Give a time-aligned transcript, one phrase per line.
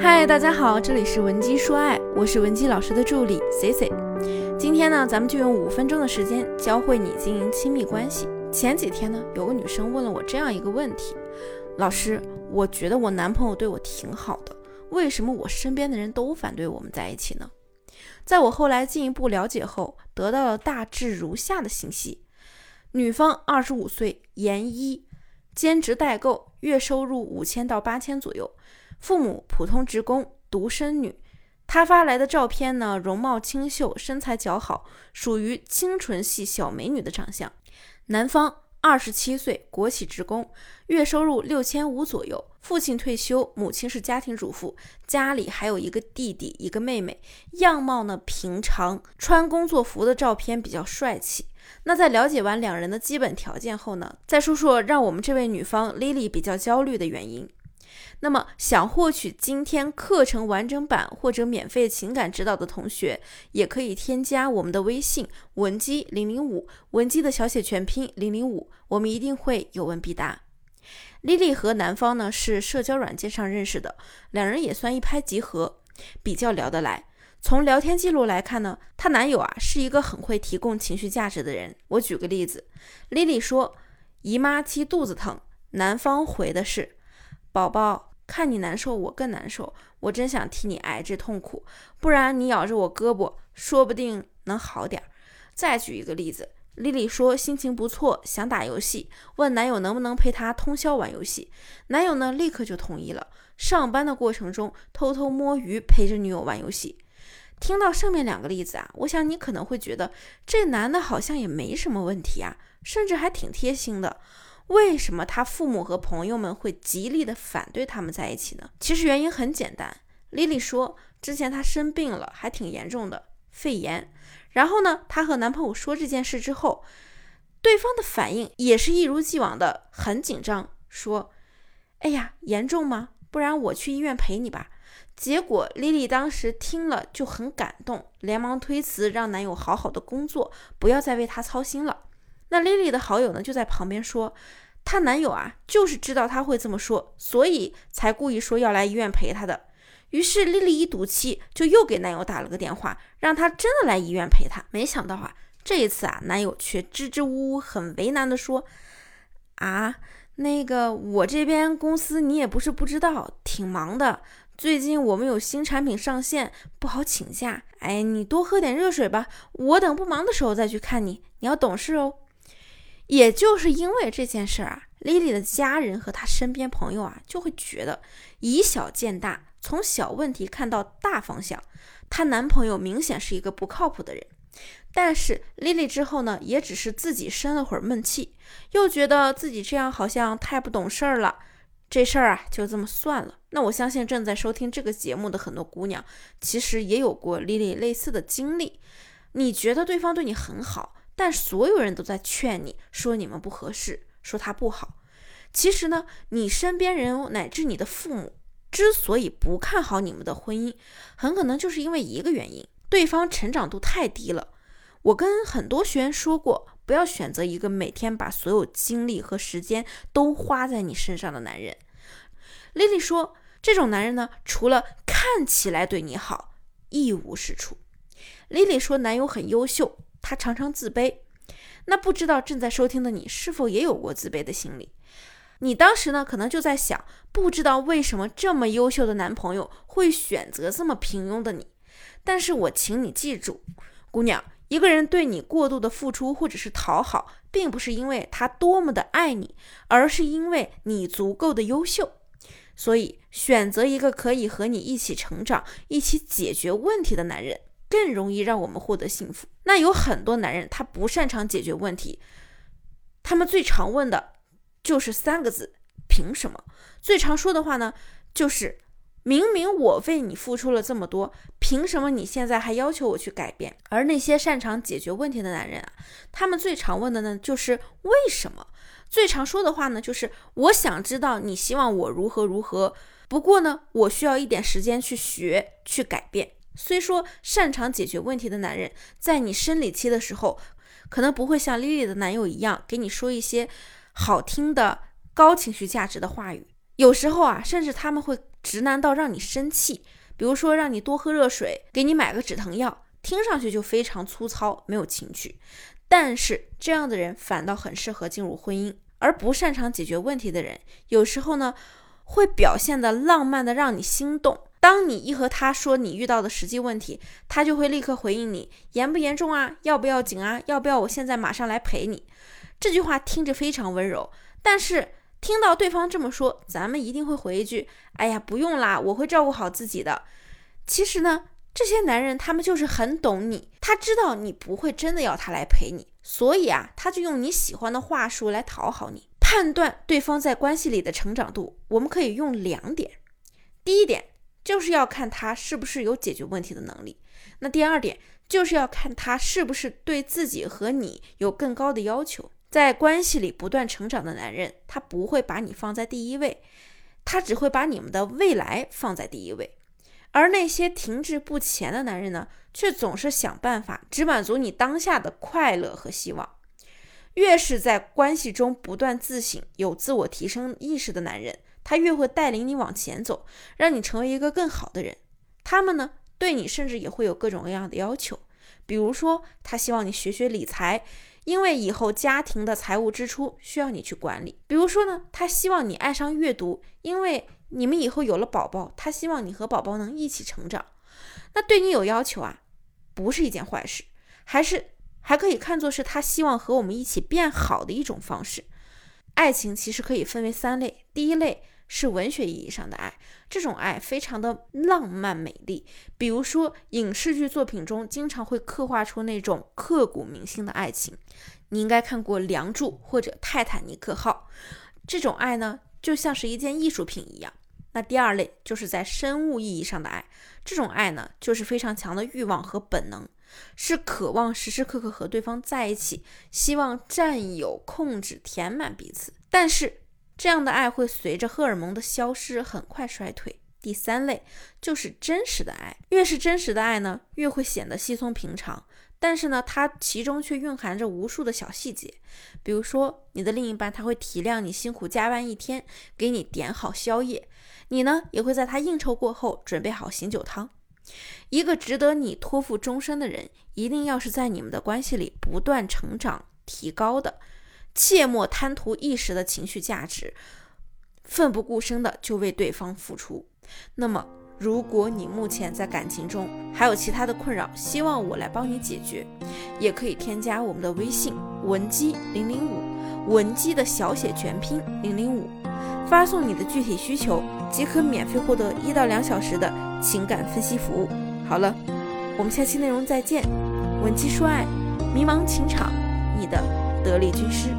[0.00, 3.92] 嗨，大家好，这里是文姬说爱，我是文姬老师的助理 C C。
[4.56, 8.28] 今天呢，咱们就用五分钟的时间教会你经营亲密关系。
[8.52, 11.16] 前几天呢，有个女生问了我这样一个问题：
[11.78, 12.22] 老师，
[12.52, 14.56] 我觉得我男朋友对我挺好的，
[14.90, 17.50] 为什么我身边的人都反对我们在一起呢？
[18.24, 22.22] 在我后来进一步了解后，得到了大致如下的信息：
[22.92, 25.04] 女方二十五岁，研一，
[25.56, 28.48] 兼职代购，月收入五千到八千左右。
[29.00, 31.18] 父母普通职工，独生女。
[31.66, 37.52] 她发来的照片呢，容貌清秀，身材姣好，属于清纯系小美女的长相。
[38.06, 40.50] 男方二十七岁，国企职工，
[40.86, 42.42] 月收入六千五左右。
[42.60, 47.20] 父亲退休，母亲是家庭主妇，家里还有一个弟弟，一个妹妹。
[47.52, 51.46] 样貌呢平常，穿工作服的照片比较帅气。
[51.84, 57.48] 那在了解完两人的基本条件后呢，再说说让我们这位女方 Lily 比较焦虑的原因。
[58.20, 63.20] 那么，想获取今天课程完整版或者免费情感指导的同学，
[63.52, 70.42] 也可以添加我们的微信文姬零零五，文姬的小写全拼零零五，我们一定会有问必答。
[71.22, 73.96] Lily 和男方呢是社交软件上认识的，
[74.30, 75.80] 两人也算一拍即合，
[76.22, 77.04] 比较聊得来。
[77.40, 81.74] 从聊天记录来看呢，她男友啊是一个很会提供情绪价值的人。
[81.88, 82.64] 我举个例子
[83.10, 83.76] ，Lily 说
[84.22, 86.96] 姨妈期肚子疼，男方回的是
[87.58, 88.12] 宝宝。
[88.24, 89.74] 看你难受，我更难受。
[90.00, 91.64] 我真想替你挨这痛苦，
[91.98, 95.08] 不然你咬着我胳膊，说不定能好点儿。
[95.54, 101.50] 再举一个例子，丽丽说心情不错，想打游戏，问男友能不能陪她通宵玩游戏。
[101.88, 103.26] 男友呢，立刻就同意了。
[103.56, 106.98] 上班的过程中，偷偷摸鱼陪着女友玩游戏。
[107.58, 110.12] 听到上面两个例子啊，我想你可能会觉得
[110.46, 114.20] 这男的好像也没什么问题啊，甚至还挺贴心的。
[114.68, 118.70] 为什么他父母和朋友们会极力的反对他们在一起呢？
[118.80, 119.94] 其实原因很简单
[120.32, 124.12] ，Lily 说之前她生病了，还挺严重的肺炎。
[124.50, 126.84] 然后呢，她和男朋友说这件事之后，
[127.60, 131.30] 对方的反应也是一如既往的很紧张，说
[132.00, 133.10] ：“哎呀，严重吗？
[133.30, 134.70] 不然我去医院陪你吧。”
[135.16, 142.04] 结果 Lily 当时听了就很感动，连忙推辞，让男友好好的工作，不要再为她操心了。
[142.50, 144.34] 那 Lily 的好友呢，就在旁边说，
[144.84, 149.66] 她男友啊，就是知道她会这么说，所以才故意说要来医院陪她的。
[150.10, 154.64] 于是 Lily 一赌气，就又给男友打了个电话，让他真的来医院陪她。
[154.70, 158.64] 没想到啊，这一次啊，男友却支支吾吾，很为难的说
[159.56, 159.96] ：“啊，
[160.36, 164.22] 那个我这边公司你也不是不知道，挺忙的。
[164.56, 167.62] 最近我们有新产品上线，不好请假。
[167.80, 171.22] 哎，你多喝点热水吧，我等不忙的时候再去看你。
[171.40, 172.14] 你要懂事哦。”
[173.08, 178.00] 也就是因为这件事儿啊，Lily 的家人和她身边朋友啊，就会觉得
[178.40, 181.62] 以小见大，从小问题看到大方向。
[182.08, 184.24] 她男朋友明显是一个不靠谱的人。
[184.92, 188.34] 但是 Lily 之后呢，也只是自己生了会儿闷气，
[188.72, 191.38] 又觉得自己这样好像太不懂事儿了。
[191.90, 193.38] 这事儿啊，就这么算了。
[193.50, 196.04] 那我相信正在收听这个节目的很多姑娘，
[196.40, 198.80] 其实也有过 Lily 类似的经历。
[199.32, 200.94] 你觉得对方对你很好？
[201.18, 204.94] 但所有人都在劝你说你们不合适，说他不好。
[205.52, 208.34] 其实呢，你身边人乃至你的父母
[208.70, 210.76] 之所以不看好你们的婚姻，
[211.16, 214.54] 很可能就是因为一个原因：对方成长度太低了。
[215.02, 221.76] 我跟很多学员说过，不要选择一个每天把所有精力和时间都花在你身上的男人。
[222.74, 226.54] 丽丽说，这种男人呢，除了看起来对你好，
[226.90, 227.76] 一无是处。
[228.46, 229.98] 丽丽说，男友很优秀。
[230.20, 231.18] 他常常自卑，
[231.86, 234.90] 那不知道正在收听的你是否也有过自卑的心理？
[235.60, 241.66] 你当时呢，可能就在想，不知道为什么这么优秀的男朋友会选择这么平庸的你。
[242.22, 243.62] 但是我请你记住，
[244.10, 249.56] 姑娘，一个人对你过度的付出或者是讨好，并不是因为他多么的爱你，
[249.88, 252.12] 而是因为你足够的优秀。
[252.76, 257.60] 所以，选择一个可以和你一起成长、一起解决问题的男人。
[257.90, 259.46] 更容易让我们获得幸福。
[259.68, 262.18] 那有很多男人，他不擅长解决问题，
[263.22, 264.32] 他们最常问的
[264.82, 265.74] 就是三个字：
[266.08, 266.64] 凭什么？
[267.02, 267.92] 最常说的话呢，
[268.32, 268.78] 就是
[269.24, 273.76] 明明我为你付出了这么多，凭什么你现在还要求我去改变？
[273.90, 275.92] 而那些擅长解决问题的男人啊，
[276.32, 278.68] 他们最常问的呢，就是为什么？
[279.10, 282.94] 最常说的话呢，就是我想知道你希望我如何如何，
[283.28, 286.52] 不过呢，我需要一点时间去学去改变。
[286.78, 290.58] 虽说擅长解决问题的男人，在你生理期的时候，
[291.08, 293.68] 可能不会像丽丽的男友一样给你说一些
[294.12, 295.00] 好听的
[295.34, 296.68] 高情绪价值的话语。
[296.96, 300.04] 有时候啊，甚至他们会直男到让你生气，
[300.36, 305.58] 比如说让你多喝热水，给你买个止疼药，听上去就非常粗糙，没有情趣。
[306.08, 311.74] 但是这样的人反倒很适合进入婚姻，而不擅长解决问题的人，有时候呢
[312.24, 314.67] 会表现的浪漫的让你心动。
[314.80, 322.24] 当你一和他说你遇到的实际问题，他就会立刻回应你严不严重啊，要不要紧啊，要不要我现在马上来陪你。
[322.78, 324.30] 这句话听着非常温柔，
[324.62, 330.22] 但是听到对方这么说，咱们一定会回一句：哎呀，不用啦，我会照顾好自己的。
[330.86, 331.44] 其实呢，
[331.74, 339.28] 这些男人他们就是很懂你，他知道你不会真的要他来陪你，所以啊，他就用你喜欢的话术来讨好你。
[339.40, 343.10] 判断对方在关系里的成长度，我们可以用两点，
[343.82, 344.24] 第一点。
[344.68, 347.16] 就是要看他是不是有解决问题的能力。
[347.60, 352.50] 那第二点就是要看他是不是对自己和你有更高的要求。
[352.68, 356.60] 在关系里不断成长的男人，他不会把你放在第一位，
[357.24, 359.78] 他只会把你们的未来放在第一位。
[360.32, 366.46] 而那些停滞不前的男人呢，却总是想办法只满足你当下的快乐和希望。
[367.32, 371.58] 越是在关系中不断自省、有自我提升意识的男人。
[371.88, 373.46] 他越会带领你往前走，
[373.78, 375.16] 让你成为一个更好的人。
[375.64, 378.38] 他们呢，对你甚至也会有各种各样的要求，
[378.84, 381.02] 比如说，他希望你学学理财，
[381.44, 390.84] 因为以后家庭的财务支出需要你去管理；比如说呢，他希望你爱上阅读，因为你们以后有了宝宝，他希望你和宝宝能一起成长。
[391.54, 392.60] 那对你有要求啊，
[393.14, 394.04] 不是一件坏事，
[394.44, 394.90] 还是
[395.22, 398.64] 还可以看作是他希望和我们一起变好的一种方式。
[399.36, 401.62] 爱情其实可以分为三类，第一类。
[401.88, 403.12] 是文学意义上的爱，
[403.48, 405.84] 这种爱非常的浪漫美丽。
[406.18, 411.16] 比如说，影视剧作品中经常会刻画出那种刻骨铭心的爱情。
[411.70, 414.48] 你应该看过《梁祝》或者《泰坦尼克号》，
[415.06, 417.52] 这种爱呢，就像是一件艺术品一样。
[417.92, 420.24] 那第二类就是在生物意义上的爱，
[420.64, 423.26] 这种爱呢，就是非常强的欲望和本能，
[423.74, 429.32] 是渴望时时刻刻和对方在一起，希望占有、控制、填满彼此。
[429.48, 430.02] 但是。
[430.38, 433.60] 这样的爱会随着荷尔蒙的消失很快衰退。
[433.80, 434.44] 第三类
[434.80, 438.86] 就是真实的爱，越是真实的爱呢，越会显得稀松平常。
[439.20, 442.14] 但是呢，它其中却蕴含着无数的小细节。
[442.62, 445.84] 比如说，你的另一半他会体谅你辛苦加班一天，
[446.16, 447.42] 给你点好宵夜；
[447.88, 450.70] 你呢，也会在他应酬过后准备好醒酒汤。
[451.48, 457.40] 一个值得你托付终身的人，一定要是在你们的关系里不断成长提高的。
[457.98, 460.32] 切莫贪图一时的情绪价值，
[461.24, 463.44] 奋不顾身的就为对方付出。
[463.96, 464.24] 那么，
[464.56, 469.26] 如果你目前在感情中还有其他的困扰，希望我来帮你解决，
[469.80, 471.34] 也可以添加我们的微信
[471.64, 475.48] 文姬零零五，文姬的小写全拼零零五，
[476.06, 479.68] 发送你的具体需求，即可免费获得一到两小时的
[480.00, 481.08] 情感分析服务。
[481.48, 481.74] 好了，
[482.38, 483.42] 我们下期内容再见。
[484.04, 484.64] 文姬说爱，
[485.12, 485.92] 迷茫情场，
[486.38, 486.62] 你的
[487.04, 487.70] 得力军师。